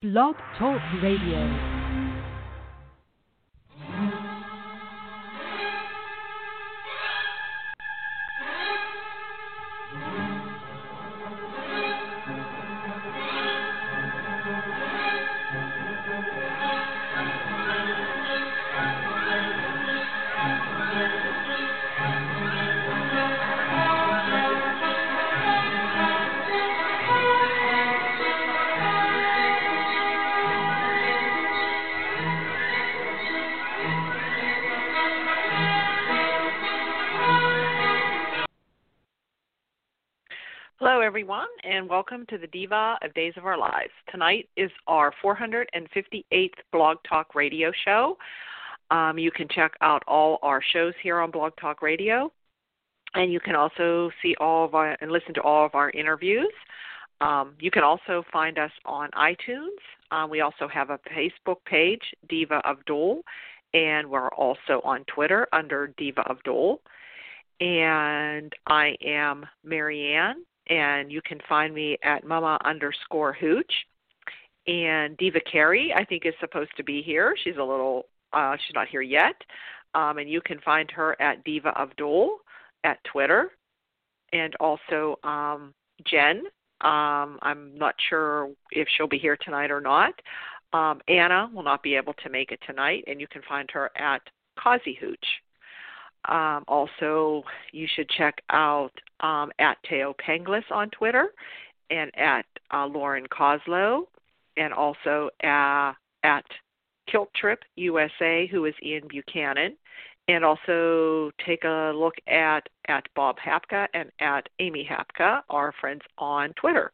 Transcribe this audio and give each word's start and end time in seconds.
Blog 0.00 0.36
Talk 0.56 0.80
Radio. 1.02 1.77
Everyone, 41.08 41.48
and 41.64 41.88
welcome 41.88 42.26
to 42.28 42.36
the 42.36 42.48
Diva 42.48 42.98
of 43.02 43.14
Days 43.14 43.32
of 43.38 43.46
Our 43.46 43.56
Lives. 43.56 43.92
Tonight 44.10 44.46
is 44.58 44.70
our 44.86 45.10
458th 45.24 46.50
Blog 46.70 46.98
Talk 47.08 47.34
Radio 47.34 47.72
show. 47.86 48.18
Um, 48.90 49.18
you 49.18 49.30
can 49.30 49.48
check 49.48 49.72
out 49.80 50.02
all 50.06 50.38
our 50.42 50.60
shows 50.74 50.92
here 51.02 51.20
on 51.20 51.30
Blog 51.30 51.54
Talk 51.58 51.80
Radio, 51.80 52.30
and 53.14 53.32
you 53.32 53.40
can 53.40 53.54
also 53.54 54.10
see 54.20 54.36
all 54.38 54.66
of 54.66 54.74
our 54.74 54.98
and 55.00 55.10
listen 55.10 55.32
to 55.32 55.40
all 55.40 55.64
of 55.64 55.74
our 55.74 55.88
interviews. 55.92 56.52
Um, 57.22 57.54
you 57.58 57.70
can 57.70 57.84
also 57.84 58.22
find 58.30 58.58
us 58.58 58.70
on 58.84 59.08
iTunes. 59.12 59.80
Uh, 60.10 60.26
we 60.30 60.42
also 60.42 60.68
have 60.68 60.90
a 60.90 60.98
Facebook 61.16 61.64
page, 61.64 62.02
Diva 62.28 62.60
of 62.66 62.84
Dool, 62.84 63.22
and 63.72 64.10
we're 64.10 64.28
also 64.28 64.82
on 64.84 65.04
Twitter 65.04 65.48
under 65.54 65.86
Diva 65.96 66.20
of 66.28 66.42
Dool. 66.42 66.82
And 67.60 68.52
I 68.66 68.94
am 69.02 69.46
Marianne, 69.64 70.44
and 70.68 71.10
you 71.10 71.20
can 71.22 71.40
find 71.48 71.74
me 71.74 71.98
at 72.02 72.26
mama 72.26 72.58
underscore 72.64 73.32
hooch. 73.32 73.72
And 74.66 75.16
Diva 75.16 75.40
Carey, 75.40 75.92
I 75.94 76.04
think, 76.04 76.26
is 76.26 76.34
supposed 76.40 76.76
to 76.76 76.84
be 76.84 77.02
here. 77.02 77.34
She's 77.42 77.56
a 77.56 77.64
little, 77.64 78.06
uh, 78.32 78.56
she's 78.56 78.74
not 78.74 78.88
here 78.88 79.00
yet. 79.00 79.34
Um, 79.94 80.18
and 80.18 80.28
you 80.28 80.40
can 80.42 80.60
find 80.60 80.90
her 80.90 81.20
at 81.20 81.42
Diva 81.44 81.72
Dool 81.96 82.38
at 82.84 83.02
Twitter. 83.04 83.50
And 84.32 84.54
also 84.56 85.18
um, 85.24 85.72
Jen, 86.04 86.42
um, 86.82 87.38
I'm 87.42 87.76
not 87.76 87.94
sure 88.08 88.50
if 88.70 88.86
she'll 88.96 89.08
be 89.08 89.18
here 89.18 89.36
tonight 89.36 89.70
or 89.70 89.80
not. 89.80 90.12
Um, 90.72 91.00
Anna 91.08 91.50
will 91.52 91.62
not 91.62 91.82
be 91.82 91.94
able 91.94 92.12
to 92.22 92.28
make 92.28 92.52
it 92.52 92.60
tonight, 92.66 93.04
and 93.06 93.20
you 93.20 93.26
can 93.26 93.42
find 93.48 93.70
her 93.72 93.90
at 93.96 94.20
Causey 94.58 94.98
Hooch. 95.00 95.26
Um, 96.28 96.64
also, 96.68 97.42
you 97.72 97.86
should 97.94 98.08
check 98.10 98.42
out 98.50 98.92
um, 99.20 99.50
at 99.58 99.78
Thaao 99.90 100.14
Penghlis 100.16 100.70
on 100.70 100.90
Twitter 100.90 101.28
and 101.90 102.10
at 102.16 102.44
uh, 102.72 102.86
Lauren 102.86 103.26
Koslow 103.26 104.02
and 104.56 104.72
also 104.74 105.30
uh, 105.42 105.92
at 106.22 106.44
Kilt 107.10 107.30
Trip 107.34 107.60
USA, 107.76 108.46
who 108.46 108.66
is 108.66 108.74
Ian 108.82 109.08
Buchanan. 109.08 109.76
And 110.28 110.44
also 110.44 111.30
take 111.46 111.64
a 111.64 111.90
look 111.94 112.16
at, 112.26 112.68
at 112.86 113.06
Bob 113.16 113.36
Hapka 113.38 113.86
and 113.94 114.10
at 114.20 114.46
Amy 114.58 114.86
Hapka, 114.86 115.40
our 115.48 115.72
friends 115.80 116.02
on 116.18 116.52
Twitter. 116.52 116.92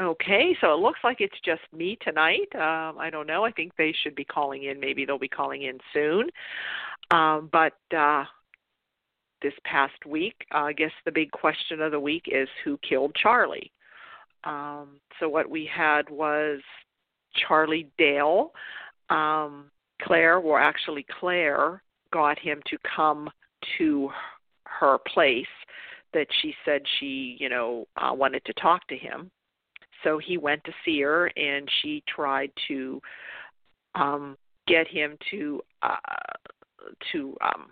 Okay, 0.00 0.56
so 0.62 0.72
it 0.72 0.80
looks 0.80 1.00
like 1.04 1.20
it's 1.20 1.38
just 1.44 1.60
me 1.76 1.98
tonight. 2.00 2.48
Um, 2.54 2.98
I 2.98 3.10
don't 3.12 3.26
know. 3.26 3.44
I 3.44 3.52
think 3.52 3.72
they 3.76 3.94
should 4.02 4.14
be 4.14 4.24
calling 4.24 4.64
in. 4.64 4.80
Maybe 4.80 5.04
they'll 5.04 5.18
be 5.18 5.28
calling 5.28 5.64
in 5.64 5.78
soon. 5.92 6.30
Um, 7.10 7.48
but 7.52 7.74
uh, 7.96 8.24
this 9.42 9.54
past 9.64 10.06
week, 10.06 10.34
uh, 10.54 10.64
I 10.64 10.72
guess 10.72 10.92
the 11.04 11.12
big 11.12 11.30
question 11.30 11.80
of 11.80 11.92
the 11.92 12.00
week 12.00 12.24
is 12.26 12.48
who 12.64 12.78
killed 12.88 13.14
Charlie. 13.20 13.72
Um, 14.44 15.00
so 15.18 15.28
what 15.28 15.48
we 15.48 15.68
had 15.72 16.08
was 16.08 16.60
Charlie 17.34 17.88
Dale. 17.98 18.52
Um, 19.08 19.70
Claire, 20.02 20.38
or 20.38 20.60
actually 20.60 21.04
Claire, 21.18 21.82
got 22.12 22.38
him 22.38 22.60
to 22.66 22.78
come 22.96 23.28
to 23.78 24.10
her 24.64 24.98
place 25.12 25.46
that 26.12 26.26
she 26.40 26.54
said 26.64 26.82
she, 26.98 27.36
you 27.38 27.48
know, 27.48 27.86
uh, 27.96 28.12
wanted 28.12 28.44
to 28.46 28.52
talk 28.54 28.86
to 28.88 28.96
him. 28.96 29.30
So 30.02 30.18
he 30.18 30.38
went 30.38 30.64
to 30.64 30.72
see 30.84 31.02
her, 31.02 31.26
and 31.36 31.68
she 31.82 32.02
tried 32.08 32.50
to 32.68 33.00
um, 33.94 34.36
get 34.66 34.88
him 34.88 35.16
to 35.30 35.60
uh, 35.82 35.96
to 37.12 37.36
um, 37.40 37.66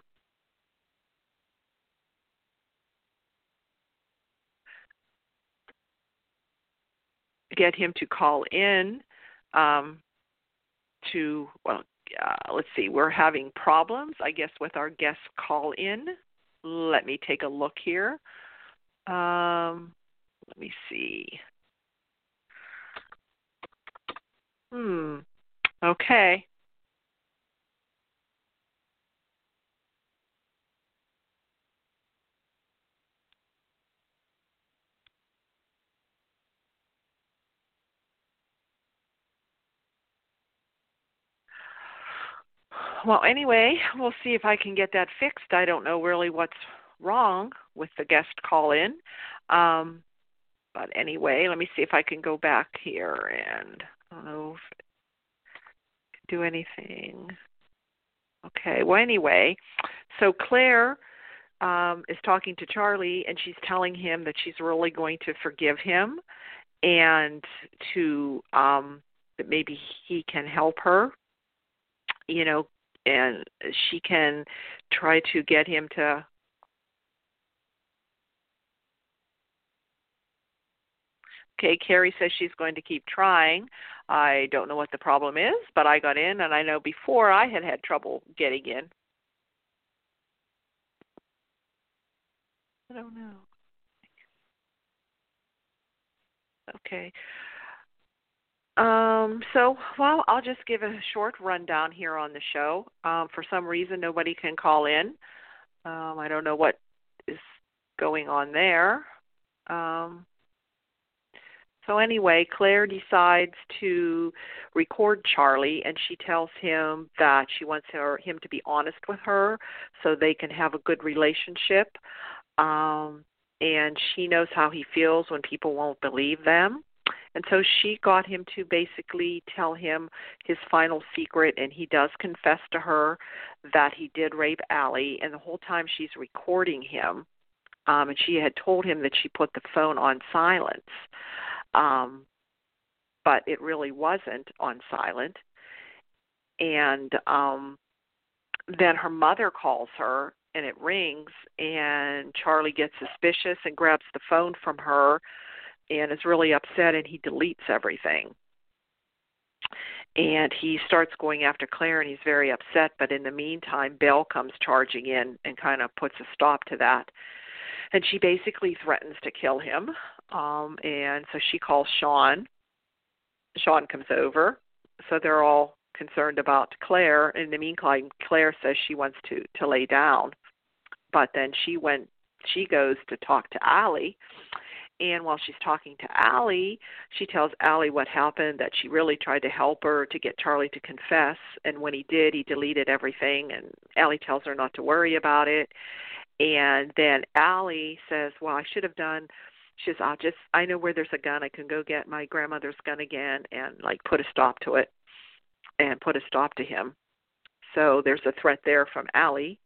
get 7.56 7.74
him 7.74 7.92
to 7.97 8.06
call 8.06 8.44
in 8.52 9.00
um, 9.54 9.98
to 11.12 11.48
well 11.64 11.82
uh, 12.22 12.54
let's 12.54 12.68
see 12.74 12.88
we're 12.88 13.10
having 13.10 13.50
problems 13.54 14.14
i 14.22 14.30
guess 14.30 14.50
with 14.60 14.76
our 14.76 14.91
guest 14.91 15.18
call 15.36 15.72
in. 15.72 16.06
Let 16.64 17.06
me 17.06 17.20
take 17.24 17.44
a 17.44 17.48
look 17.48 17.74
here. 17.84 18.18
Um, 19.06 19.92
let 20.48 20.58
me 20.58 20.72
see. 20.91 21.26
Hmm 24.72 25.18
okay 25.84 26.44
well, 43.06 43.22
anyway, 43.25 43.75
we'll 43.97 44.12
see 44.25 44.34
if 44.34 44.44
I 44.44 44.56
can 44.56 44.75
get 44.75 44.91
that 44.92 45.09
fixed. 45.20 45.53
I 45.53 45.64
don't 45.64 45.84
know 45.84 46.03
really 46.03 46.31
what's 46.31 46.53
wrong 47.00 47.50
with 47.75 47.91
the 47.98 48.04
guest 48.04 48.28
call 48.48 48.72
in. 48.72 48.94
Um, 49.50 50.03
but 50.75 50.91
anyway, 50.94 51.47
let 51.48 51.59
me 51.59 51.69
see 51.75 51.82
if 51.82 51.92
I 51.92 52.03
can 52.03 52.20
go 52.20 52.36
back 52.36 52.69
here 52.82 53.32
and 53.32 53.82
I 54.10 54.14
don't 54.14 54.25
know 54.25 54.54
if 54.56 54.78
do 56.28 56.42
anything. 56.42 57.28
Okay, 58.47 58.82
well, 58.82 59.00
anyway, 59.00 59.56
so 60.20 60.32
Claire 60.32 60.98
um, 61.60 62.04
is 62.09 62.16
talking 62.25 62.54
to 62.56 62.66
Charlie 62.66 63.25
and 63.26 63.38
she's 63.44 63.54
telling 63.66 63.94
him 63.94 64.25
that 64.25 64.34
she's 64.44 64.54
really 64.60 64.91
going 64.91 65.19
to 65.25 65.32
forgive 65.42 65.78
him 65.78 66.20
and 66.82 67.42
to 67.94 68.42
um, 68.53 69.03
that 69.38 69.48
maybe 69.48 69.78
he 70.06 70.25
can 70.30 70.47
help 70.47 70.75
her 70.78 71.12
you 72.28 72.44
know 72.44 72.66
and 73.08 73.44
she 73.91 74.00
can 74.00 74.44
try 74.92 75.20
to 75.32 75.42
get 75.44 75.66
him 75.66 75.88
to 75.96 76.24
Okay, 81.58 81.76
Carrie 81.76 82.14
says 82.20 82.30
she's 82.38 82.52
going 82.56 82.74
to 82.76 82.82
keep 82.82 83.04
trying. 83.06 83.68
I 84.08 84.48
don't 84.52 84.68
know 84.68 84.76
what 84.76 84.91
the 84.92 84.98
problem 84.98 85.36
is, 85.36 85.54
but 85.74 85.86
I 85.88 85.98
got 85.98 86.16
in, 86.16 86.41
and 86.42 86.54
I 86.54 86.62
know 86.62 86.78
before 86.78 87.32
I 87.32 87.47
had 87.48 87.64
had 87.64 87.82
trouble 87.82 88.22
getting 88.36 88.64
in. 88.64 88.88
I 92.91 92.94
don't 92.94 93.14
know. 93.14 93.32
Okay. 96.76 97.12
Um, 99.28 99.41
so, 99.53 99.77
well, 99.98 100.25
I'll 100.28 100.42
just 100.42 100.65
give 100.66 100.83
a 100.83 100.98
short 101.13 101.34
rundown 101.41 101.92
here 101.92 102.16
on 102.16 102.33
the 102.33 102.41
show. 102.53 102.86
Um, 103.04 103.28
for 103.34 103.45
some 103.51 103.66
reason, 103.66 104.01
nobody 104.01 104.34
can 104.34 104.57
call 104.57 104.86
in. 104.86 105.15
Um, 105.84 106.19
I 106.19 106.28
don't 106.28 106.45
know 106.45 106.57
what 106.57 106.78
is 107.27 107.39
going 107.98 108.28
on 108.28 108.53
there. 108.53 109.04
Um, 109.69 110.25
so, 111.86 111.98
anyway, 111.98 112.47
Claire 112.57 112.86
decides 112.86 113.54
to 113.80 114.33
record 114.75 115.25
Charlie, 115.34 115.83
and 115.84 115.97
she 116.09 116.16
tells 116.16 116.51
him 116.60 117.09
that 117.19 117.47
she 117.59 117.65
wants 117.65 117.86
her, 117.92 118.19
him 118.22 118.39
to 118.42 118.48
be 118.48 118.63
honest 118.66 118.98
with 119.09 119.21
her 119.24 119.59
so 120.03 120.15
they 120.15 120.34
can 120.34 120.51
have 120.51 120.74
a 120.74 120.78
good 120.81 121.03
relationship. 121.04 121.97
Um, 122.59 123.24
and 123.60 123.97
she 124.15 124.28
knows 124.28 124.48
how 124.54 124.71
he 124.71 124.84
feels 124.95 125.27
when 125.31 125.42
people 125.42 125.74
won't 125.74 126.01
believe 126.01 126.45
them. 126.45 126.83
And 127.38 127.44
so 127.50 127.62
she 127.80 128.00
got 128.02 128.26
him 128.26 128.44
to 128.56 128.64
basically 128.64 129.44
tell 129.54 129.72
him 129.72 130.10
his 130.44 130.56
final 130.68 131.04
secret, 131.14 131.54
and 131.56 131.72
he 131.72 131.86
does 131.86 132.10
confess 132.18 132.58
to 132.72 132.80
her 132.80 133.16
that 133.72 133.94
he 133.96 134.10
did 134.12 134.34
rape 134.34 134.58
Allie. 134.70 135.20
And 135.22 135.32
the 135.32 135.38
whole 135.38 135.58
time 135.58 135.86
she's 135.96 136.08
recording 136.18 136.82
him, 136.82 137.26
um, 137.86 138.08
and 138.08 138.18
she 138.26 138.34
had 138.34 138.54
told 138.56 138.84
him 138.84 139.00
that 139.02 139.12
she 139.22 139.28
put 139.28 139.52
the 139.54 139.60
phone 139.72 139.98
on 139.98 140.18
silence. 140.32 140.80
Um, 141.76 142.26
but 143.24 143.44
it 143.46 143.60
really 143.60 143.92
wasn't 143.92 144.48
on 144.58 144.80
silent. 144.90 145.36
And 146.58 147.12
um 147.28 147.78
then 148.80 148.96
her 148.96 149.10
mother 149.10 149.52
calls 149.52 149.88
her 149.96 150.34
and 150.56 150.66
it 150.66 150.76
rings 150.80 151.30
and 151.60 152.34
Charlie 152.34 152.72
gets 152.72 152.92
suspicious 152.98 153.58
and 153.64 153.76
grabs 153.76 154.04
the 154.12 154.20
phone 154.28 154.54
from 154.64 154.76
her 154.78 155.20
and 155.90 156.12
is 156.12 156.24
really 156.24 156.52
upset 156.52 156.94
and 156.94 157.06
he 157.06 157.18
deletes 157.18 157.68
everything. 157.68 158.34
And 160.16 160.52
he 160.60 160.78
starts 160.86 161.12
going 161.18 161.44
after 161.44 161.66
Claire 161.70 162.00
and 162.00 162.10
he's 162.10 162.18
very 162.24 162.50
upset, 162.50 162.92
but 162.98 163.12
in 163.12 163.22
the 163.22 163.30
meantime 163.30 163.96
Belle 164.00 164.24
comes 164.24 164.52
charging 164.60 165.06
in 165.06 165.38
and 165.44 165.56
kind 165.56 165.82
of 165.82 165.94
puts 165.96 166.14
a 166.20 166.24
stop 166.34 166.64
to 166.64 166.76
that. 166.78 167.08
And 167.92 168.04
she 168.10 168.18
basically 168.18 168.76
threatens 168.84 169.16
to 169.22 169.30
kill 169.30 169.58
him. 169.58 169.90
Um 170.32 170.78
and 170.82 171.24
so 171.32 171.38
she 171.50 171.58
calls 171.58 171.86
Shawn. 172.00 172.46
Shawn 173.56 173.86
comes 173.86 174.06
over. 174.10 174.58
So 175.08 175.18
they're 175.22 175.42
all 175.42 175.78
concerned 175.98 176.38
about 176.38 176.72
Claire. 176.82 177.30
In 177.30 177.50
the 177.50 177.58
meantime, 177.58 178.08
Claire 178.26 178.54
says 178.62 178.76
she 178.86 178.94
wants 178.94 179.16
to 179.28 179.44
to 179.56 179.68
lay 179.68 179.84
down, 179.86 180.30
but 181.12 181.30
then 181.34 181.50
she 181.64 181.76
went. 181.76 182.08
She 182.54 182.66
goes 182.66 182.96
to 183.08 183.16
talk 183.18 183.50
to 183.50 183.58
Allie, 183.62 184.16
and 185.00 185.24
while 185.24 185.39
she's 185.45 185.54
talking 185.62 185.97
to 186.00 186.09
Allie, 186.15 186.78
she 187.18 187.27
tells 187.27 187.53
Allie 187.60 187.91
what 187.91 188.09
happened. 188.09 188.59
That 188.59 188.72
she 188.80 188.89
really 188.89 189.16
tried 189.16 189.42
to 189.42 189.48
help 189.48 189.83
her 189.84 190.06
to 190.06 190.18
get 190.18 190.39
Charlie 190.39 190.71
to 190.71 190.80
confess, 190.80 191.36
and 191.65 191.78
when 191.78 191.95
he 191.95 192.04
did, 192.09 192.34
he 192.34 192.42
deleted 192.42 192.89
everything. 192.89 193.53
And 193.53 193.71
Allie 193.97 194.18
tells 194.18 194.42
her 194.45 194.54
not 194.54 194.74
to 194.74 194.83
worry 194.83 195.16
about 195.16 195.48
it. 195.48 195.71
And 196.41 196.92
then 196.97 197.24
Allie 197.34 197.98
says, 198.09 198.33
"Well, 198.41 198.56
I 198.56 198.65
should 198.72 198.84
have 198.84 198.97
done." 198.97 199.28
She 199.77 199.91
says, 199.92 200.00
"I'll 200.00 200.16
just 200.16 200.36
I 200.54 200.65
know 200.65 200.78
where 200.78 200.92
there's 200.92 201.09
a 201.12 201.18
gun. 201.18 201.42
I 201.42 201.48
can 201.48 201.66
go 201.66 201.83
get 201.83 202.09
my 202.09 202.27
grandmother's 202.27 202.77
gun 202.84 203.00
again 203.00 203.45
and 203.53 203.80
like 203.83 204.03
put 204.04 204.21
a 204.21 204.24
stop 204.30 204.59
to 204.60 204.77
it." 204.77 204.91
and 205.78 206.00
put 206.00 206.16
a 206.16 206.21
stop 206.27 206.54
to 206.54 206.65
him. 206.65 206.95
So 207.74 208.03
there's 208.04 208.24
a 208.27 208.33
threat 208.41 208.60
there 208.65 208.86
from 208.92 209.06
Allie. 209.15 209.59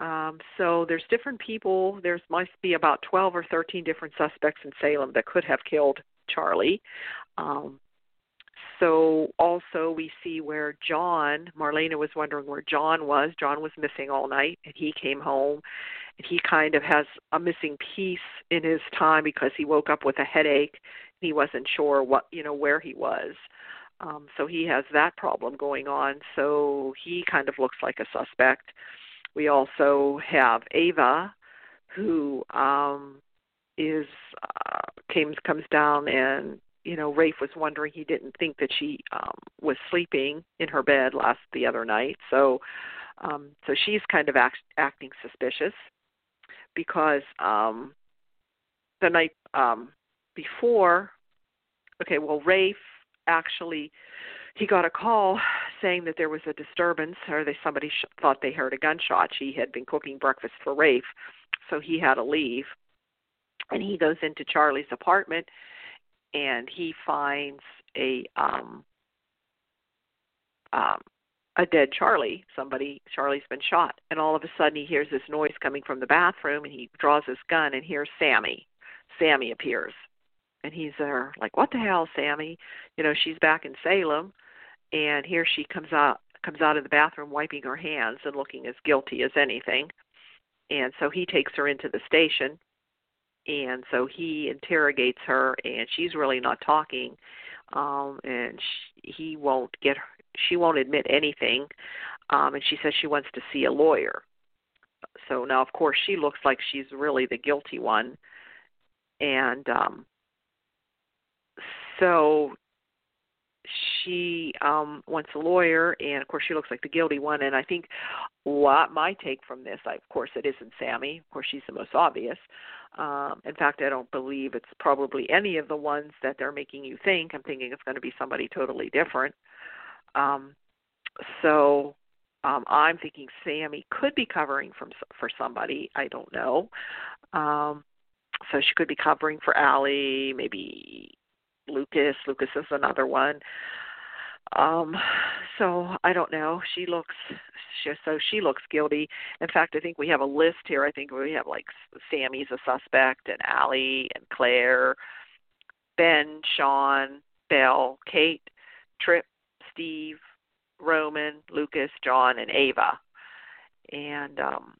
Um, 0.00 0.38
so 0.56 0.84
there's 0.88 1.02
different 1.10 1.40
people. 1.40 1.98
There's 2.02 2.20
must 2.30 2.50
be 2.62 2.74
about 2.74 3.02
12 3.02 3.34
or 3.34 3.44
13 3.50 3.84
different 3.84 4.14
suspects 4.16 4.60
in 4.64 4.70
Salem 4.80 5.12
that 5.14 5.26
could 5.26 5.44
have 5.44 5.58
killed 5.68 5.98
Charlie. 6.28 6.80
Um, 7.36 7.80
so 8.80 9.32
also 9.38 9.92
we 9.96 10.10
see 10.22 10.40
where 10.40 10.76
John, 10.86 11.50
Marlena 11.58 11.96
was 11.96 12.10
wondering 12.14 12.46
where 12.46 12.62
John 12.62 13.06
was. 13.06 13.30
John 13.38 13.60
was 13.60 13.72
missing 13.76 14.10
all 14.10 14.28
night, 14.28 14.58
and 14.64 14.74
he 14.76 14.92
came 15.00 15.20
home, 15.20 15.60
and 16.18 16.26
he 16.28 16.38
kind 16.48 16.74
of 16.74 16.82
has 16.82 17.06
a 17.32 17.40
missing 17.40 17.76
piece 17.94 18.18
in 18.50 18.62
his 18.62 18.80
time 18.96 19.24
because 19.24 19.50
he 19.56 19.64
woke 19.64 19.90
up 19.90 20.04
with 20.04 20.18
a 20.18 20.24
headache. 20.24 20.78
And 21.20 21.26
he 21.26 21.32
wasn't 21.32 21.66
sure 21.74 22.02
what 22.02 22.26
you 22.30 22.42
know 22.42 22.54
where 22.54 22.78
he 22.78 22.94
was. 22.94 23.34
Um, 24.00 24.26
so 24.36 24.46
he 24.46 24.64
has 24.66 24.84
that 24.92 25.16
problem 25.16 25.56
going 25.56 25.88
on. 25.88 26.20
So 26.36 26.94
he 27.02 27.24
kind 27.28 27.48
of 27.48 27.56
looks 27.58 27.78
like 27.82 27.98
a 27.98 28.06
suspect. 28.16 28.70
We 29.34 29.48
also 29.48 30.20
have 30.26 30.62
Ava, 30.72 31.34
who 31.94 32.44
um, 32.52 33.20
is 33.76 34.06
uh, 34.42 34.80
came 35.12 35.32
comes 35.46 35.64
down 35.70 36.08
and 36.08 36.58
you 36.84 36.96
know 36.96 37.12
Rafe 37.12 37.36
was 37.40 37.50
wondering 37.56 37.92
he 37.94 38.04
didn't 38.04 38.34
think 38.38 38.56
that 38.58 38.70
she 38.78 38.98
um, 39.12 39.34
was 39.60 39.76
sleeping 39.90 40.44
in 40.58 40.68
her 40.68 40.82
bed 40.82 41.14
last 41.14 41.38
the 41.52 41.66
other 41.66 41.84
night. 41.84 42.16
So 42.30 42.60
um, 43.20 43.50
so 43.66 43.74
she's 43.84 44.00
kind 44.10 44.28
of 44.28 44.36
act, 44.36 44.58
acting 44.76 45.10
suspicious 45.22 45.74
because 46.74 47.22
um, 47.38 47.94
the 49.00 49.10
night 49.10 49.32
um, 49.54 49.90
before. 50.34 51.10
Okay, 52.02 52.18
well 52.18 52.40
Rafe 52.40 52.76
actually 53.26 53.90
he 54.54 54.66
got 54.66 54.84
a 54.84 54.90
call 54.90 55.38
saying 55.80 56.04
that 56.04 56.14
there 56.16 56.28
was 56.28 56.40
a 56.46 56.52
disturbance 56.52 57.16
or 57.28 57.44
they 57.44 57.56
somebody 57.62 57.88
sh- 57.88 58.04
thought 58.20 58.40
they 58.40 58.52
heard 58.52 58.72
a 58.72 58.78
gunshot. 58.78 59.30
She 59.38 59.52
had 59.52 59.72
been 59.72 59.84
cooking 59.84 60.18
breakfast 60.18 60.54
for 60.62 60.74
Rafe, 60.74 61.04
so 61.70 61.80
he 61.80 61.98
had 61.98 62.14
to 62.14 62.22
leave. 62.22 62.64
And 63.70 63.82
he 63.82 63.98
goes 63.98 64.16
into 64.22 64.44
Charlie's 64.44 64.86
apartment 64.90 65.46
and 66.34 66.68
he 66.74 66.94
finds 67.06 67.60
a 67.96 68.24
um 68.36 68.84
um 70.72 71.00
a 71.56 71.66
dead 71.66 71.90
Charlie. 71.92 72.44
Somebody 72.54 73.02
Charlie's 73.14 73.42
been 73.50 73.60
shot. 73.68 74.00
And 74.10 74.20
all 74.20 74.36
of 74.36 74.44
a 74.44 74.48
sudden 74.56 74.76
he 74.76 74.84
hears 74.84 75.08
this 75.10 75.22
noise 75.28 75.54
coming 75.60 75.82
from 75.86 76.00
the 76.00 76.06
bathroom 76.06 76.64
and 76.64 76.72
he 76.72 76.88
draws 76.98 77.24
his 77.26 77.38
gun 77.50 77.74
and 77.74 77.84
here's 77.84 78.08
Sami. 78.18 78.66
Sami 79.18 79.50
appears 79.50 79.92
and 80.64 80.72
he's 80.72 80.92
there 80.98 81.32
like 81.40 81.56
what 81.56 81.70
the 81.70 81.78
hell 81.78 82.08
Sami 82.16 82.58
you 82.96 83.04
know 83.04 83.14
she's 83.24 83.38
back 83.40 83.64
in 83.64 83.74
salem 83.82 84.32
and 84.92 85.26
here 85.26 85.46
she 85.56 85.64
comes 85.64 85.92
out 85.92 86.20
comes 86.44 86.60
out 86.60 86.76
of 86.76 86.84
the 86.84 86.88
bathroom 86.88 87.30
wiping 87.30 87.62
her 87.62 87.76
hands 87.76 88.18
and 88.24 88.36
looking 88.36 88.66
as 88.66 88.74
guilty 88.84 89.22
as 89.22 89.30
anything. 89.36 89.88
And 90.70 90.92
so 91.00 91.10
he 91.10 91.26
takes 91.26 91.52
her 91.56 91.68
into 91.68 91.88
the 91.88 92.00
station 92.06 92.58
and 93.48 93.82
so 93.90 94.06
he 94.06 94.50
interrogates 94.50 95.18
her 95.26 95.56
and 95.64 95.88
she's 95.96 96.14
really 96.14 96.38
not 96.38 96.58
talking 96.64 97.16
um 97.72 98.18
and 98.24 98.58
she, 99.02 99.12
he 99.12 99.36
won't 99.36 99.74
get 99.82 99.96
her 99.96 100.04
she 100.48 100.56
won't 100.56 100.78
admit 100.78 101.06
anything 101.08 101.66
um 102.30 102.54
and 102.54 102.62
she 102.68 102.78
says 102.82 102.92
she 103.00 103.06
wants 103.06 103.28
to 103.34 103.40
see 103.52 103.64
a 103.64 103.72
lawyer. 103.72 104.22
So 105.28 105.44
now 105.44 105.62
of 105.62 105.72
course 105.72 105.96
she 106.06 106.16
looks 106.16 106.38
like 106.44 106.58
she's 106.70 106.86
really 106.92 107.26
the 107.26 107.38
guilty 107.38 107.78
one 107.78 108.16
and 109.20 109.68
um 109.68 110.04
so 111.98 112.52
she 114.08 114.52
um 114.62 115.02
wants 115.06 115.30
a 115.34 115.38
lawyer 115.38 115.96
and 116.00 116.22
of 116.22 116.28
course 116.28 116.44
she 116.46 116.54
looks 116.54 116.70
like 116.70 116.80
the 116.80 116.88
guilty 116.88 117.18
one 117.18 117.42
and 117.42 117.54
i 117.54 117.62
think 117.62 117.86
what 118.44 118.92
my 118.92 119.14
take 119.22 119.40
from 119.46 119.62
this 119.62 119.78
I, 119.86 119.94
of 119.94 120.08
course 120.08 120.30
it 120.34 120.46
isn't 120.46 120.72
Sami. 120.80 121.18
Of 121.18 121.30
course 121.30 121.46
she's 121.50 121.62
the 121.66 121.74
most 121.74 121.94
obvious. 121.94 122.38
Um 122.96 123.42
in 123.44 123.54
fact 123.54 123.82
i 123.82 123.88
don't 123.88 124.10
believe 124.10 124.54
it's 124.54 124.64
probably 124.80 125.28
any 125.30 125.58
of 125.58 125.68
the 125.68 125.76
ones 125.76 126.12
that 126.22 126.36
they're 126.38 126.52
making 126.52 126.84
you 126.84 126.96
think. 127.04 127.32
I'm 127.34 127.42
thinking 127.42 127.70
it's 127.72 127.82
going 127.82 127.94
to 127.96 128.00
be 128.00 128.14
somebody 128.18 128.48
totally 128.54 128.90
different. 128.90 129.34
Um 130.14 130.54
so 131.42 131.94
um 132.44 132.64
i'm 132.68 132.98
thinking 132.98 133.26
Sami 133.44 133.86
could 133.90 134.14
be 134.14 134.26
covering 134.26 134.72
from 134.78 134.90
for 135.18 135.28
somebody. 135.38 135.90
I 135.94 136.08
don't 136.08 136.32
know. 136.32 136.70
Um 137.32 137.84
so 138.52 138.60
she 138.60 138.74
could 138.76 138.88
be 138.88 138.96
covering 138.96 139.38
for 139.44 139.56
Allie, 139.56 140.32
maybe 140.34 141.10
Lucas. 141.68 142.16
Lucas 142.26 142.48
is 142.56 142.64
another 142.70 143.06
one. 143.06 143.40
Um, 144.56 144.96
so 145.58 145.96
I 146.04 146.12
don't 146.12 146.32
know. 146.32 146.60
She 146.74 146.86
looks 146.86 147.14
she, 147.82 147.90
so 148.04 148.18
she 148.30 148.40
looks 148.40 148.62
guilty. 148.70 149.08
In 149.40 149.48
fact, 149.48 149.76
I 149.76 149.80
think 149.80 149.98
we 149.98 150.08
have 150.08 150.20
a 150.20 150.24
list 150.24 150.58
here. 150.66 150.84
I 150.84 150.90
think 150.90 151.10
we 151.10 151.32
have 151.32 151.46
like 151.46 151.66
Sami's 152.10 152.48
a 152.50 152.58
suspect, 152.64 153.28
and 153.28 153.38
Allie 153.44 154.08
and 154.14 154.24
Claire, 154.32 154.96
Ben, 155.96 156.40
Shawn, 156.56 157.20
Belle, 157.50 157.98
Kate, 158.10 158.42
Tripp, 159.00 159.26
Steve, 159.72 160.16
Roman, 160.80 161.34
Lucas, 161.50 161.90
John, 162.04 162.38
and 162.38 162.50
Ava. 162.50 162.98
And 163.92 164.40
um 164.40 164.74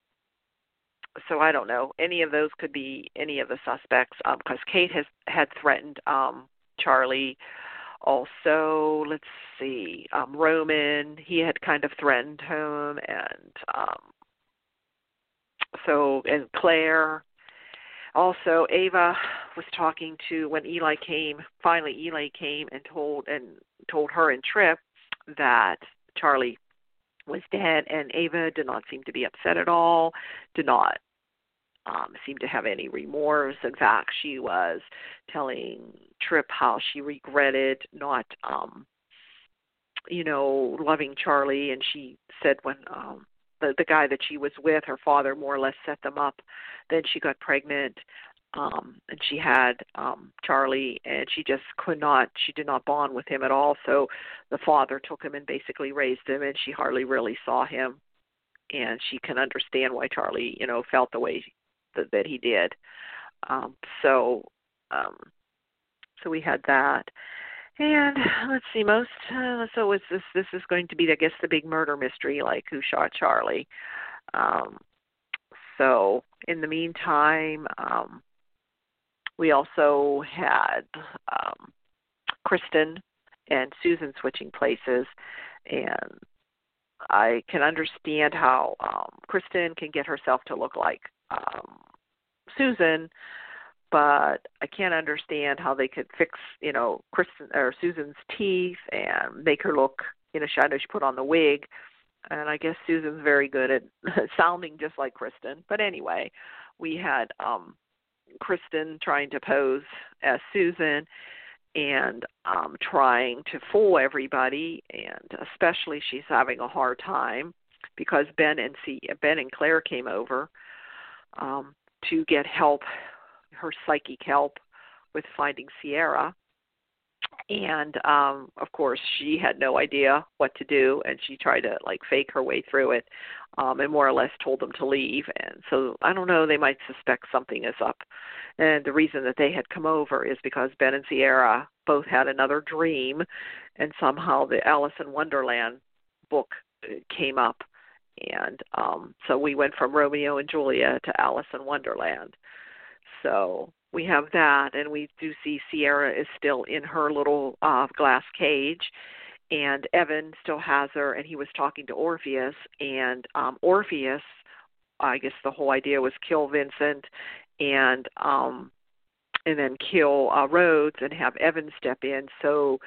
so 1.28 1.40
I 1.40 1.50
don't 1.52 1.66
know. 1.66 1.92
Any 1.98 2.22
of 2.22 2.30
those 2.30 2.50
could 2.58 2.72
be 2.72 3.10
any 3.16 3.40
of 3.40 3.48
the 3.48 3.58
suspects 3.64 4.16
because 4.18 4.58
um, 4.58 4.72
Kate 4.72 4.92
has 4.92 5.06
had 5.26 5.48
threatened 5.60 5.98
um 6.06 6.48
Charlie. 6.78 7.36
Also, 8.02 9.04
let's 9.08 9.24
see, 9.58 10.06
um, 10.12 10.34
Roman, 10.34 11.16
he 11.18 11.38
had 11.40 11.60
kind 11.60 11.84
of 11.84 11.90
threatened 11.98 12.40
him, 12.40 12.98
and 13.08 13.52
um, 13.74 14.12
so, 15.86 16.22
and 16.24 16.46
Claire. 16.56 17.24
Also, 18.14 18.66
Ava 18.70 19.14
was 19.56 19.66
talking 19.76 20.16
to 20.28 20.48
when 20.48 20.66
Eli 20.66 20.94
came. 21.06 21.38
Finally, 21.62 21.94
Eli 22.06 22.28
came 22.38 22.68
and 22.72 22.80
told 22.90 23.26
and 23.28 23.44
told 23.90 24.10
her 24.10 24.30
and 24.30 24.42
Tripp 24.42 24.78
that 25.36 25.76
Charlie 26.16 26.58
was 27.26 27.42
dead, 27.52 27.84
and 27.88 28.10
Ava 28.14 28.50
did 28.52 28.66
not 28.66 28.82
seem 28.90 29.02
to 29.04 29.12
be 29.12 29.24
upset 29.24 29.56
at 29.56 29.68
all. 29.68 30.12
Did 30.54 30.66
not 30.66 30.98
um, 31.88 32.12
seem 32.26 32.38
to 32.38 32.46
have 32.46 32.66
any 32.66 32.88
remorse. 32.88 33.56
In 33.64 33.74
fact, 33.74 34.10
she 34.22 34.38
was 34.38 34.80
telling 35.32 35.80
Tripp 36.20 36.46
how 36.48 36.78
she 36.92 37.00
regretted 37.00 37.82
not, 37.92 38.26
um, 38.44 38.86
you 40.08 40.24
know, 40.24 40.76
loving 40.80 41.14
Charlie, 41.22 41.70
and 41.70 41.82
she 41.92 42.16
said 42.42 42.56
when 42.62 42.76
um, 42.94 43.26
the 43.60 43.74
the 43.78 43.84
guy 43.84 44.06
that 44.06 44.20
she 44.28 44.36
was 44.36 44.52
with, 44.62 44.84
her 44.86 44.98
father 45.04 45.34
more 45.34 45.54
or 45.54 45.60
less 45.60 45.74
set 45.84 46.00
them 46.02 46.18
up. 46.18 46.40
Then 46.90 47.02
she 47.12 47.20
got 47.20 47.38
pregnant, 47.40 47.96
um, 48.54 49.00
and 49.08 49.18
she 49.28 49.36
had 49.36 49.74
um, 49.94 50.32
Charlie, 50.44 51.00
and 51.04 51.26
she 51.34 51.42
just 51.44 51.64
could 51.76 52.00
not. 52.00 52.30
She 52.46 52.52
did 52.52 52.66
not 52.66 52.84
bond 52.84 53.14
with 53.14 53.28
him 53.28 53.42
at 53.42 53.50
all. 53.50 53.76
So 53.84 54.06
the 54.50 54.58
father 54.64 55.00
took 55.00 55.22
him 55.22 55.34
and 55.34 55.46
basically 55.46 55.92
raised 55.92 56.26
him, 56.26 56.42
and 56.42 56.54
she 56.64 56.72
hardly 56.72 57.04
really 57.04 57.36
saw 57.44 57.66
him 57.66 58.00
and 58.70 59.00
she 59.10 59.18
can 59.18 59.38
understand 59.38 59.94
why 59.94 60.08
Charlie, 60.08 60.56
you 60.60 60.66
know, 60.66 60.82
felt 60.90 61.10
the 61.12 61.20
way 61.20 61.42
that, 61.98 62.10
that 62.12 62.26
he 62.26 62.38
did. 62.38 62.72
Um, 63.48 63.74
so, 64.02 64.42
um, 64.90 65.16
so 66.22 66.30
we 66.30 66.40
had 66.40 66.60
that, 66.66 67.04
And 67.78 68.16
let's 68.50 68.64
see, 68.72 68.82
most 68.82 69.08
uh, 69.32 69.66
so 69.74 69.92
this 70.10 70.22
this 70.34 70.46
is 70.52 70.62
going 70.68 70.88
to 70.88 70.96
be 70.96 71.10
I 71.12 71.14
guess 71.14 71.30
the 71.40 71.48
big 71.48 71.64
murder 71.64 71.96
mystery, 71.96 72.42
like 72.42 72.64
who 72.70 72.80
shot 72.82 73.12
Charlie. 73.12 73.68
Um, 74.34 74.78
so 75.76 76.24
in 76.48 76.60
the 76.60 76.66
meantime, 76.66 77.68
um, 77.78 78.22
we 79.38 79.52
also 79.52 80.24
had 80.28 80.82
um, 81.30 81.72
Kristen 82.44 82.96
and 83.48 83.72
Susan 83.82 84.12
switching 84.20 84.50
places, 84.50 85.06
and 85.70 86.18
I 87.10 87.44
can 87.48 87.62
understand 87.62 88.34
how 88.34 88.74
um, 88.80 89.10
Kristen 89.28 89.74
can 89.76 89.90
get 89.92 90.06
herself 90.06 90.40
to 90.48 90.56
look 90.56 90.74
like 90.74 91.02
um, 91.30 91.78
Susan, 92.56 93.08
but 93.90 94.46
I 94.60 94.66
can't 94.66 94.94
understand 94.94 95.58
how 95.58 95.74
they 95.74 95.88
could 95.88 96.06
fix, 96.16 96.38
you 96.60 96.72
know, 96.72 97.02
Kristen 97.12 97.48
or 97.54 97.74
Susan's 97.80 98.16
teeth 98.36 98.76
and 98.92 99.44
make 99.44 99.62
her 99.62 99.74
look, 99.74 100.02
you 100.34 100.40
know, 100.40 100.46
she, 100.46 100.60
I 100.60 100.68
know 100.68 100.78
she 100.78 100.86
put 100.88 101.02
on 101.02 101.16
the 101.16 101.24
wig, 101.24 101.66
and 102.30 102.48
I 102.48 102.56
guess 102.56 102.76
Susan's 102.86 103.22
very 103.22 103.48
good 103.48 103.70
at 103.70 103.82
sounding 104.36 104.76
just 104.78 104.98
like 104.98 105.14
Kristen. 105.14 105.64
But 105.68 105.80
anyway, 105.80 106.30
we 106.78 106.96
had 106.96 107.26
um 107.40 107.74
Kristen 108.40 108.98
trying 109.02 109.30
to 109.30 109.40
pose 109.40 109.82
as 110.22 110.40
Susan 110.52 111.06
and 111.74 112.24
um 112.44 112.76
trying 112.80 113.42
to 113.52 113.60
fool 113.72 113.98
everybody 113.98 114.82
and 114.92 115.46
especially 115.52 116.02
she's 116.10 116.22
having 116.28 116.60
a 116.60 116.68
hard 116.68 117.00
time 117.04 117.52
because 117.96 118.26
Ben 118.36 118.58
and 118.58 118.74
C 118.84 119.00
Ben 119.20 119.38
and 119.38 119.50
Claire 119.52 119.80
came 119.80 120.08
over 120.08 120.48
um 121.38 121.74
to 122.10 122.24
get 122.26 122.46
help 122.46 122.82
her 123.52 123.70
psychic 123.86 124.20
help 124.24 124.58
with 125.14 125.24
finding 125.36 125.66
Ciera. 125.82 126.32
And 127.50 127.94
um 128.04 128.50
of 128.58 128.70
course 128.72 129.00
she 129.18 129.38
had 129.40 129.58
no 129.58 129.78
idea 129.78 130.24
what 130.36 130.54
to 130.56 130.64
do 130.64 131.02
and 131.04 131.18
she 131.26 131.36
tried 131.36 131.62
to 131.62 131.76
like 131.84 132.00
fake 132.08 132.30
her 132.32 132.42
way 132.42 132.62
through 132.70 132.92
it 132.92 133.08
um 133.56 133.80
and 133.80 133.90
more 133.90 134.06
or 134.06 134.12
less 134.12 134.30
told 134.42 134.60
them 134.60 134.72
to 134.72 134.86
leave. 134.86 135.24
And 135.40 135.62
so 135.70 135.96
i 136.02 136.12
don't 136.12 136.28
know 136.28 136.46
they 136.46 136.56
might 136.56 136.78
suspect 136.86 137.26
something 137.32 137.64
is 137.64 137.74
up. 137.84 137.98
And 138.58 138.84
the 138.84 138.92
reason 138.92 139.24
that 139.24 139.36
they 139.38 139.52
had 139.52 139.68
come 139.68 139.86
over 139.86 140.24
is 140.24 140.38
because 140.42 140.70
ben 140.78 140.94
and 140.94 141.06
Ciera 141.06 141.66
both 141.86 142.06
had 142.06 142.28
another 142.28 142.60
dream 142.60 143.22
and 143.76 143.92
somehow 143.98 144.44
the 144.46 144.66
alice 144.66 144.92
in 145.00 145.12
wonderland 145.12 145.78
book 146.30 146.48
uh, 146.84 146.94
came 147.16 147.38
up 147.38 147.62
and 148.32 148.60
um 148.76 149.14
so 149.26 149.38
we 149.38 149.54
went 149.54 149.74
from 149.74 149.94
romeo 149.94 150.38
and 150.38 150.48
juliet 150.48 151.02
to 151.04 151.20
alice 151.20 151.46
in 151.54 151.64
wonderland. 151.64 152.34
So 153.22 153.72
we 153.92 154.04
have 154.04 154.26
that, 154.32 154.74
and 154.74 154.90
we 154.90 155.08
do 155.18 155.32
see 155.42 155.60
Ciera 155.72 156.18
is 156.18 156.26
still 156.36 156.64
in 156.64 156.82
her 156.82 157.12
little 157.12 157.56
uh, 157.62 157.86
glass 157.96 158.22
cage, 158.38 158.82
and 159.50 159.86
Evan 159.92 160.32
still 160.42 160.58
has 160.58 160.90
her, 160.94 161.14
and 161.14 161.26
he 161.26 161.36
was 161.36 161.48
talking 161.56 161.86
to 161.86 161.94
Orpheus, 161.94 162.54
and 162.80 163.26
um, 163.34 163.56
Orpheus, 163.62 164.22
I 165.00 165.18
guess 165.18 165.32
the 165.42 165.50
whole 165.50 165.70
idea 165.70 166.00
was 166.00 166.12
kill 166.26 166.48
Vincent, 166.48 167.04
and 167.60 168.06
um, 168.18 168.70
and 169.46 169.58
then 169.58 169.76
kill 169.90 170.30
uh, 170.30 170.46
Rhodes 170.46 170.96
and 171.00 171.12
have 171.12 171.36
Evan 171.36 171.70
step 171.78 171.98
in. 172.02 172.26
So 172.42 172.78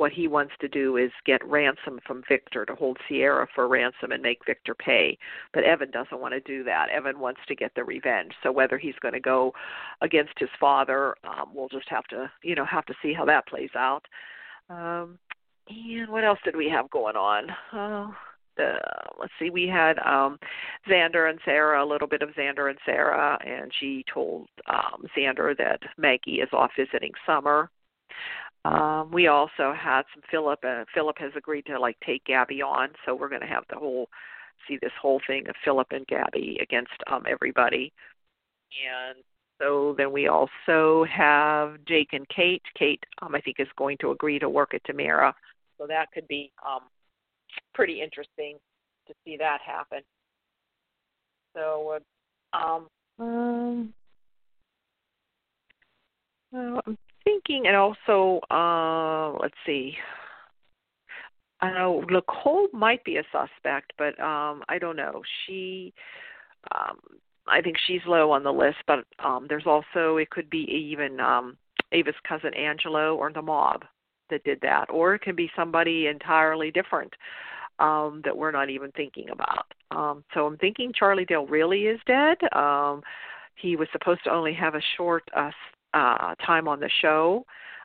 what 0.00 0.12
he 0.12 0.28
wants 0.28 0.54
to 0.58 0.66
do 0.66 0.96
is 0.96 1.10
get 1.26 1.44
ransom 1.44 2.00
from 2.06 2.22
Victor 2.26 2.64
to 2.64 2.74
hold 2.74 2.96
Ciera 3.06 3.46
for 3.54 3.68
ransom 3.68 4.12
and 4.12 4.22
make 4.22 4.38
Victor 4.46 4.74
pay. 4.74 5.18
But 5.52 5.64
Evan 5.64 5.90
doesn't 5.90 6.22
want 6.22 6.32
to 6.32 6.40
do 6.40 6.64
that. 6.64 6.88
Evan 6.88 7.18
wants 7.18 7.42
to 7.48 7.54
get 7.54 7.70
the 7.76 7.84
revenge. 7.84 8.32
So 8.42 8.50
whether 8.50 8.78
he's 8.78 8.94
going 9.02 9.12
to 9.12 9.20
go 9.20 9.52
against 10.00 10.32
his 10.38 10.48
father, 10.58 11.14
um, 11.22 11.50
we'll 11.54 11.68
just 11.68 11.90
have 11.90 12.04
to, 12.04 12.32
you 12.42 12.54
know, 12.54 12.64
have 12.64 12.86
to 12.86 12.94
see 13.02 13.12
how 13.12 13.26
that 13.26 13.46
plays 13.46 13.68
out. 13.76 14.06
Um, 14.70 15.18
and 15.68 16.08
what 16.08 16.24
else 16.24 16.38
did 16.46 16.56
we 16.56 16.70
have 16.70 16.88
going 16.88 17.16
on? 17.16 17.48
Oh, 17.74 18.14
the, 18.56 18.80
let's 19.18 19.32
see, 19.38 19.50
we 19.50 19.68
had 19.68 19.98
um 19.98 20.38
Xander 20.88 21.28
and 21.28 21.38
Sarah, 21.44 21.84
a 21.84 21.86
little 21.86 22.08
bit 22.08 22.22
of 22.22 22.30
Xander 22.30 22.70
and 22.70 22.78
Sarah, 22.86 23.38
and 23.46 23.70
she 23.78 24.02
told 24.12 24.48
um 24.66 25.04
Xander 25.16 25.54
that 25.58 25.80
Maggie 25.98 26.40
is 26.40 26.48
off 26.54 26.70
visiting 26.76 27.12
Summer 27.26 27.70
um, 28.64 29.10
we 29.10 29.26
also 29.28 29.72
had 29.72 30.02
some 30.14 30.22
Philip. 30.30 30.60
Uh, 30.66 30.84
Philip 30.92 31.16
has 31.18 31.32
agreed 31.36 31.66
to 31.66 31.78
like 31.78 31.96
take 32.04 32.24
Gabi 32.24 32.62
on, 32.62 32.90
so 33.04 33.14
we're 33.14 33.28
going 33.28 33.40
to 33.40 33.46
have 33.46 33.64
the 33.70 33.76
whole 33.76 34.08
see 34.68 34.78
this 34.82 34.92
whole 35.00 35.20
thing 35.26 35.48
of 35.48 35.54
Philip 35.64 35.88
and 35.92 36.06
Gabi 36.06 36.60
against 36.62 36.92
um, 37.10 37.24
everybody. 37.26 37.92
And 38.86 39.18
so 39.58 39.94
then 39.96 40.12
we 40.12 40.28
also 40.28 41.04
have 41.04 41.82
Jake 41.86 42.10
and 42.12 42.28
Kate. 42.28 42.62
Kate, 42.78 43.02
um, 43.22 43.34
I 43.34 43.40
think, 43.40 43.56
is 43.58 43.68
going 43.76 43.96
to 44.00 44.10
agree 44.10 44.38
to 44.38 44.48
work 44.48 44.74
at 44.74 44.82
DiMera, 44.84 45.32
so 45.78 45.86
that 45.86 46.12
could 46.12 46.28
be 46.28 46.52
um, 46.66 46.82
pretty 47.74 48.02
interesting 48.02 48.58
to 49.06 49.14
see 49.24 49.36
that 49.38 49.60
happen. 49.64 50.00
So, 51.56 51.98
uh, 52.54 52.56
um, 52.56 52.86
um, 53.18 53.94
uh, 56.54 56.80
I'm 56.86 56.98
thinking, 57.24 57.66
and 57.66 57.76
also, 57.76 58.40
uh, 58.50 59.38
let's 59.40 59.54
see. 59.66 59.96
I 61.60 61.72
know 61.72 62.04
Nicole 62.08 62.68
might 62.72 63.04
be 63.04 63.16
a 63.16 63.22
suspect, 63.30 63.92
but 63.98 64.18
um, 64.20 64.62
I 64.68 64.78
don't 64.78 64.96
know. 64.96 65.22
She, 65.46 65.92
um, 66.74 66.98
I 67.46 67.60
think 67.60 67.76
she's 67.86 68.00
low 68.06 68.30
on 68.30 68.42
the 68.42 68.52
list, 68.52 68.78
but 68.86 69.04
um, 69.22 69.46
there's 69.48 69.66
also 69.66 70.16
it 70.16 70.30
could 70.30 70.48
be 70.48 70.66
even 70.70 71.20
um, 71.20 71.56
Ava's 71.92 72.14
cousin 72.26 72.54
Angelo 72.54 73.14
or 73.16 73.30
the 73.32 73.42
mob 73.42 73.84
that 74.30 74.44
did 74.44 74.60
that, 74.62 74.86
or 74.90 75.14
it 75.14 75.22
can 75.22 75.36
be 75.36 75.50
somebody 75.54 76.06
entirely 76.06 76.70
different 76.70 77.12
um, 77.78 78.22
that 78.24 78.36
we're 78.36 78.52
not 78.52 78.70
even 78.70 78.90
thinking 78.92 79.28
about. 79.30 79.66
Um, 79.90 80.24
so 80.32 80.46
I'm 80.46 80.56
thinking 80.58 80.92
Charlie 80.94 81.24
Dale 81.24 81.46
really 81.46 81.82
is 81.82 82.00
dead. 82.06 82.38
Um, 82.54 83.02
he 83.56 83.76
was 83.76 83.88
supposed 83.92 84.24
to 84.24 84.30
only 84.30 84.54
have 84.54 84.74
a 84.74 84.82
short 84.96 85.24
uh, 85.36 85.50
uh, 85.94 86.34
time 86.46 86.68
on 86.68 86.80
the 86.80 86.90
show. 87.00 87.44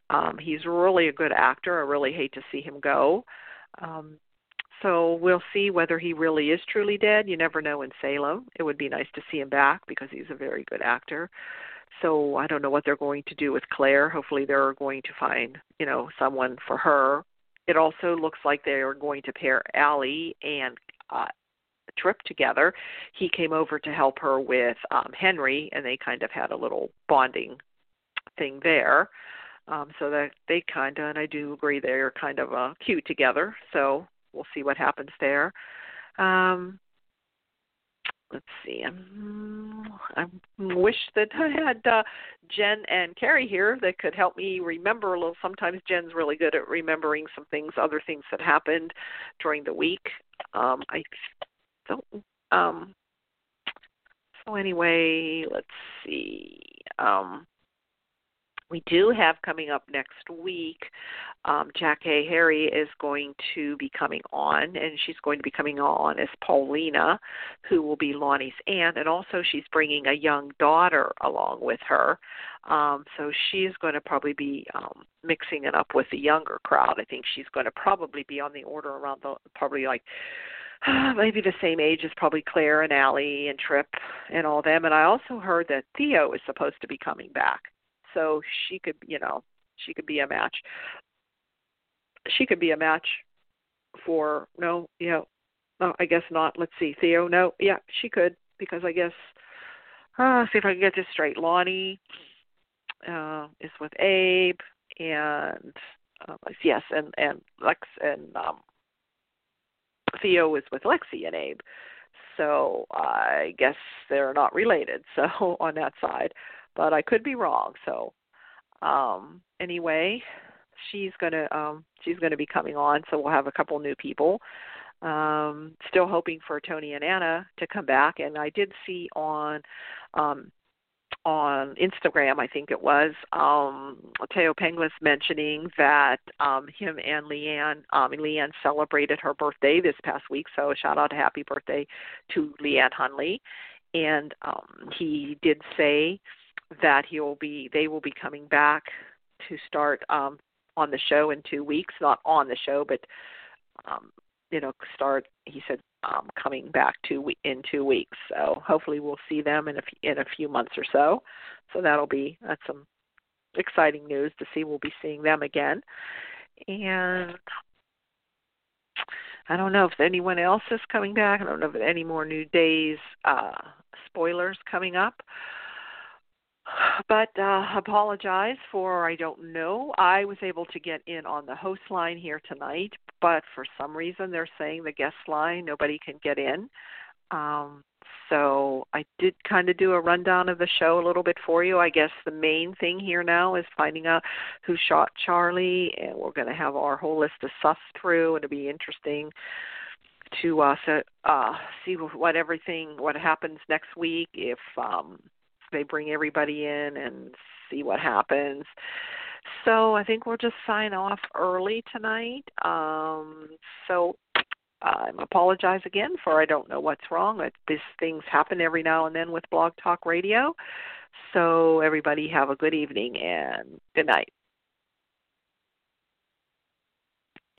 Um, 0.09 0.38
he's 0.39 0.65
really 0.65 1.07
a 1.07 1.13
good 1.13 1.31
actor. 1.31 1.79
I 1.79 1.88
really 1.88 2.13
hate 2.13 2.33
to 2.33 2.41
see 2.51 2.62
him 2.62 2.79
go. 2.79 3.25
Um, 3.81 4.17
so 4.81 5.15
we'll 5.15 5.41
see 5.53 5.71
whether 5.71 5.97
he 5.97 6.13
really 6.13 6.51
is 6.51 6.59
truly 6.71 6.97
dead. 6.97 7.27
You 7.27 7.38
never 7.38 7.62
know 7.62 7.81
in 7.81 7.89
Salem. 8.01 8.47
It 8.59 8.63
would 8.63 8.77
be 8.77 8.89
nice 8.89 9.07
to 9.15 9.21
see 9.31 9.39
him 9.39 9.50
back 9.50 9.81
because 9.88 10.09
he's 10.12 10.29
a 10.29 10.35
very 10.35 10.63
good 10.69 10.81
actor. 10.81 11.29
So 12.01 12.35
I 12.35 12.45
don't 12.45 12.62
know 12.62 12.69
what 12.69 12.83
they're 12.85 12.97
going 12.97 13.24
to 13.27 13.35
do 13.35 13.51
with 13.51 13.63
Claire. 13.69 14.09
Hopefully 14.09 14.45
they're 14.45 14.74
going 14.74 15.01
to 15.03 15.12
find, 15.19 15.57
you 15.79 15.85
know, 15.85 16.09
someone 16.19 16.57
for 16.67 16.77
her. 16.77 17.24
It 17.67 17.77
also 17.77 18.15
looks 18.15 18.39
like 18.45 18.63
they 18.63 18.74
are 18.74 18.93
going 18.93 19.21
to 19.24 19.33
pair 19.33 19.63
Allie 19.74 20.35
and 20.43 20.77
uh, 21.09 21.25
Tripp 21.97 22.21
together. 22.24 22.74
He 23.17 23.29
came 23.29 23.53
over 23.53 23.79
to 23.79 23.91
help 23.91 24.19
her 24.19 24.39
with 24.39 24.77
um, 24.91 25.12
Henry, 25.17 25.69
and 25.71 25.85
they 25.85 25.97
kind 26.03 26.21
of 26.24 26.31
had 26.31 26.51
a 26.51 26.57
little 26.57 26.89
bonding 27.07 27.55
thing 28.38 28.60
there. 28.63 29.10
Um, 29.68 29.89
so 29.98 30.12
that 30.12 30.30
they 30.48 30.63
kind 30.72 30.98
of, 31.00 31.06
and 31.06 31.18
I 31.18 31.25
do 31.25 31.54
agree 31.54 31.80
they're 31.80 32.12
kind 32.12 32.38
of 32.38 32.54
uh, 32.54 32.74
cute 32.86 33.04
together. 33.08 33.56
So 33.74 34.08
we'll 34.32 34.46
see 34.54 34.62
what 34.62 34.77
happens 34.77 35.10
there. 35.20 35.51
Um, 36.20 36.80
let's 38.32 38.46
see. 38.63 38.84
Um, 38.88 39.88
I 40.15 40.25
wish 40.60 40.96
that 41.15 41.30
I 41.34 41.48
had 41.50 41.88
uh, 41.88 42.04
Jen 42.56 42.84
and 42.89 43.15
Carrie 43.15 43.48
here 43.48 43.80
that 43.82 43.98
could 43.98 44.13
help 44.13 44.38
me 44.38 44.60
remember 44.60 45.13
a 45.13 45.20
little. 45.20 45.36
Sometimes 45.42 45.82
Jen's 45.88 46.13
really 46.13 46.36
good 46.36 46.54
at 46.54 46.68
remembering 46.68 47.25
some 47.34 47.46
things, 47.50 47.74
other 47.75 48.01
things 48.06 48.24
that 48.32 48.42
happened 48.42 48.94
during 49.42 49.63
the 49.63 49.74
week. 49.74 50.08
Um, 50.54 50.84
I 50.89 51.01
don't. 51.88 52.06
Um, 52.51 52.94
so 54.46 54.56
anyway, 54.56 55.46
let's 55.50 55.65
see. 56.06 56.60
Um, 57.00 57.48
we 58.69 58.84
do 58.88 59.13
have 59.15 59.36
coming 59.45 59.69
up 59.69 59.84
next 59.91 60.29
week. 60.29 60.79
Um, 61.45 61.69
Jackée 61.79 62.27
Harry 62.27 62.65
is 62.65 62.88
going 63.00 63.36
to 63.53 63.77
be 63.77 63.91
coming 63.98 64.22
on, 64.34 64.63
and 64.63 64.98
she's 65.05 65.15
going 65.24 65.38
to 65.38 65.43
be 65.43 65.51
coming 65.51 65.79
on 65.79 66.19
as 66.19 66.27
Paulina, 66.43 67.19
who 67.69 67.84
will 67.84 67.95
be 67.95 68.13
Lani's 68.13 68.53
aunt, 68.67 68.98
and 68.98 69.07
also 69.07 69.43
she's 69.51 69.63
bringing 69.72 70.07
a 70.07 70.13
young 70.13 70.51
daughter 70.57 71.12
along 71.22 71.60
with 71.62 71.79
her. 71.88 72.17
Um, 72.67 73.05
so 73.15 73.31
she's 73.51 73.72
going 73.79 73.93
to 73.93 74.01
probably 74.01 74.34
be 74.34 74.65
um, 74.74 75.03
mixing 75.24 75.65
it 75.65 75.75
up 75.75 75.93
with 75.93 76.07
the 76.12 76.17
younger 76.17 76.60
crowd. 76.63 76.95
I 77.00 77.03
think 77.03 77.25
she's 77.36 77.45
going 77.53 77.65
to 77.65 77.72
probably 77.72 78.25
be 78.27 78.39
on 78.39 78.53
the 78.53 78.63
order 78.63 78.89
around 78.89 79.22
the 79.22 79.36
probably 79.53 79.86
like 79.86 80.01
maybe 81.15 81.41
the 81.41 81.53
same 81.62 81.79
age 81.79 82.01
as 82.03 82.12
probably 82.17 82.43
Claire 82.48 82.81
and 82.81 82.91
Allie 82.91 83.50
and 83.50 83.60
Tripp 83.60 83.88
and 84.34 84.48
all 84.48 84.63
them. 84.63 84.86
And 84.86 84.95
I 84.95 85.03
also 85.03 85.39
heard 85.39 85.67
that 85.69 85.86
Theo 85.95 86.31
is 86.34 86.41
supposed 86.48 86.81
to 86.81 86.88
be 86.88 86.98
coming 86.98 87.29
back 87.31 87.62
so 88.15 88.41
she 88.67 88.79
could, 88.79 88.95
you 89.05 89.19
know, 89.19 89.43
she 89.75 89.93
could 89.93 90.07
be 90.07 90.19
a 90.19 90.27
match. 90.27 90.55
She 92.38 92.48
could 92.48 92.60
be 92.60 92.72
a 92.72 92.77
match 92.77 93.05
for 94.03 94.48
no, 94.57 94.89
you 95.00 95.12
know, 95.12 95.27
no, 95.79 95.93
I 96.00 96.05
guess 96.05 96.24
not. 96.31 96.57
Let's 96.57 96.72
see, 96.79 96.95
Theo. 97.00 97.27
No, 97.27 97.53
yeah, 97.60 97.77
she 98.01 98.10
could 98.10 98.36
because 98.57 98.81
I 98.84 98.91
guess. 98.91 99.12
Uh, 100.17 100.45
see 100.45 100.57
if 100.57 100.65
I 100.65 100.72
can 100.72 100.79
get 100.79 100.93
this 100.95 101.05
straight. 101.12 101.38
Lani 101.38 102.00
uh, 103.07 103.48
is 103.60 103.72
with 103.81 103.91
Abe, 104.00 104.57
and 104.98 105.74
uh, 106.27 106.38
yes, 106.63 106.81
and 106.91 107.13
and 107.17 107.41
Lex 107.62 107.81
and 108.01 108.36
um, 108.36 108.60
Theo 110.22 110.55
is 110.55 110.63
with 110.72 110.84
Lexi 110.84 111.27
and 111.27 111.36
Abe. 111.36 111.60
So 112.38 112.86
I 112.91 113.53
guess 113.57 113.75
they're 114.10 114.34
not 114.34 114.53
related. 114.53 115.03
So 115.15 115.57
on 115.60 115.75
that 115.75 115.93
side, 116.01 116.34
but 116.75 116.94
I 116.94 117.01
could 117.01 117.24
be 117.24 117.36
wrong. 117.36 117.74
So 117.86 118.13
um 118.82 119.41
anyway, 119.60 120.22
she's 120.91 121.12
gonna 121.20 121.48
um 121.51 121.84
she's 122.03 122.20
gonna 122.20 122.38
be 122.38 122.46
coming 122.46 122.75
on. 122.75 123.01
So 123.10 123.20
we'll 123.20 123.34
have 123.34 123.48
a 123.48 123.51
couple 123.51 123.79
new 123.79 123.96
people. 123.96 124.39
Um, 125.01 125.74
still 125.89 126.08
hoping 126.08 126.39
for 126.48 126.60
Tony 126.60 126.94
and 126.94 127.03
Anna 127.03 127.46
to 127.60 127.67
come 127.67 127.86
back, 127.86 128.20
and 128.20 128.38
I 128.38 128.50
did 128.50 128.72
see 128.86 129.10
on 129.15 129.62
um, 130.13 130.51
on 131.25 131.75
Instagram, 131.75 132.39
I 132.39 132.46
think 132.46 132.70
it 132.70 132.82
was, 132.82 133.12
um, 133.34 133.98
Thaao 134.36 134.53
Penghlis 134.55 134.91
mentioning 135.01 135.70
that 135.77 136.17
um, 136.39 136.67
him 136.77 137.00
and 137.03 137.25
Leann, 137.25 137.84
um, 137.94 138.12
Leann 138.12 138.51
celebrated 138.62 139.20
her 139.22 139.34
birthday 139.34 139.82
this 139.82 139.96
past 140.03 140.25
week. 140.29 140.46
So 140.55 140.74
shout 140.79 141.00
out 141.00 141.12
happy 141.12 141.44
birthday 141.48 141.88
to 142.34 142.53
Leann 142.62 142.91
Hunley. 142.98 143.39
And 143.96 144.36
um, 144.44 144.89
he 144.98 145.38
did 145.41 145.60
say 145.75 146.20
that 146.81 147.05
he 147.05 147.19
will 147.19 147.36
be, 147.36 147.69
they 147.74 147.88
will 147.88 148.01
be 148.01 148.13
coming 148.19 148.45
back 148.48 148.84
to 149.48 149.57
start 149.67 150.01
um, 150.10 150.39
on 150.77 150.91
the 150.91 151.00
show 151.10 151.31
in 151.31 151.41
two 151.50 151.63
weeks. 151.63 151.93
Not 152.01 152.19
on 152.25 152.48
the 152.48 152.57
show, 152.65 152.86
but 152.88 153.00
um, 153.86 154.12
you 154.51 154.62
know, 154.62 154.72
start. 154.93 155.27
He 155.45 155.62
said 155.67 155.79
um, 156.03 156.29
coming 156.41 156.69
back 156.72 156.95
two 157.07 157.31
in 157.43 157.62
two 157.69 157.84
weeks. 157.84 158.17
So 158.29 158.62
hopefully 158.65 159.00
we'll 159.00 159.17
see 159.27 159.41
them 159.41 159.67
in 159.67 159.77
a 159.77 159.81
in 160.03 160.19
a 160.19 160.25
few 160.36 160.48
months 160.48 160.74
or 160.77 160.84
so. 160.91 161.22
So 161.74 161.81
that'll 161.81 162.07
be 162.07 162.38
that's 162.45 162.62
some 162.65 162.86
exciting 163.57 164.07
news 164.07 164.31
to 164.39 164.45
see. 164.53 164.63
We'll 164.63 164.79
be 164.79 164.93
seeing 165.01 165.22
them 165.22 165.41
again, 165.41 165.81
and 166.67 167.36
I 169.50 169.57
don't 169.57 169.74
know 169.74 169.86
if 169.86 170.00
anyone 170.00 170.39
else 170.39 170.63
is 170.72 170.79
coming 170.91 171.13
back. 171.13 171.41
I 171.41 171.43
don't 171.43 171.60
know 171.60 171.69
if 171.69 171.75
any 171.75 172.03
more 172.03 172.25
new 172.25 172.45
days 172.45 172.98
uh, 173.25 173.51
spoilers 174.07 174.57
coming 174.69 174.95
up 174.95 175.22
but 177.08 177.30
uh, 177.38 177.66
apologize 177.75 178.58
for 178.72 179.10
I 179.10 179.16
don't 179.16 179.54
know. 179.54 179.94
I 179.98 180.25
was 180.25 180.38
able 180.42 180.66
to 180.66 180.80
get 180.80 181.02
in 181.08 181.25
on 181.25 181.46
the 181.46 181.56
host 181.56 181.82
line 181.90 182.18
here 182.18 182.42
tonight, 182.48 182.94
but 183.22 183.44
for 183.54 183.66
some 183.80 183.96
reason 183.96 184.32
they're 184.32 184.50
saying 184.58 184.84
the 184.84 184.92
guest 184.92 185.16
line 185.28 185.66
nobody 185.66 186.00
can 186.04 186.16
get 186.24 186.38
in. 186.38 186.70
Um, 187.32 187.84
so 188.30 188.88
I 188.94 189.06
did 189.20 189.36
kind 189.48 189.70
of 189.70 189.78
do 189.78 189.94
a 189.94 190.00
rundown 190.00 190.50
of 190.50 190.58
the 190.58 190.68
show 190.80 191.00
a 191.00 191.06
little 191.06 191.24
bit 191.24 191.38
for 191.46 191.64
you. 191.64 191.80
I 191.80 191.90
guess 191.90 192.10
the 192.25 192.32
main 192.32 192.74
thing 192.75 193.00
here 193.00 193.24
now 193.24 193.56
is 193.56 193.66
finding 193.78 194.08
out 194.08 194.24
who 194.66 194.75
shot 194.88 195.10
Charlie, 195.25 195.94
and 196.02 196.16
we're 196.16 196.32
going 196.32 196.48
to 196.48 196.54
have 196.54 196.75
our 196.75 196.98
whole 196.98 197.20
list 197.20 197.34
of 197.44 197.52
sus 197.62 197.78
through, 198.00 198.36
and 198.36 198.44
it'll 198.44 198.56
be 198.56 198.70
interesting 198.70 199.32
to 200.42 200.62
uh, 200.62 200.75
so, 200.86 201.02
uh, 201.25 201.54
see 201.86 201.94
what 201.94 202.36
everything 202.36 202.96
what 202.98 203.16
happens 203.16 203.60
next 203.70 203.96
week 203.96 204.28
if 204.34 204.60
um, 204.78 205.20
they 205.75 205.84
bring 205.84 206.10
everybody 206.10 206.65
in 206.65 206.98
and 206.98 207.36
see 207.70 207.84
what 207.84 208.00
happens. 208.00 208.63
So 209.63 209.96
I 209.96 210.03
think 210.03 210.25
we'll 210.25 210.38
just 210.38 210.55
sign 210.65 210.94
off 210.94 211.20
early 211.36 211.84
tonight. 211.91 212.44
Um, 212.63 213.50
so 213.88 214.15
I 214.82 215.10
apologize 215.20 215.82
again 215.86 216.15
for 216.24 216.41
I 216.41 216.46
don't 216.46 216.70
know 216.70 216.79
what's 216.79 217.12
wrong. 217.12 217.41
These 217.67 217.77
things 218.00 218.24
happen 218.32 218.62
every 218.62 218.84
now 218.84 219.05
and 219.05 219.15
then 219.15 219.32
with 219.32 219.44
Blog 219.50 219.74
Talk 219.82 220.05
Radio. 220.05 220.55
So 221.34 221.79
everybody 221.82 222.27
have 222.29 222.50
a 222.50 222.55
good 222.55 222.74
evening 222.74 223.17
and 223.17 223.79
good 223.96 224.08
night. 224.08 224.29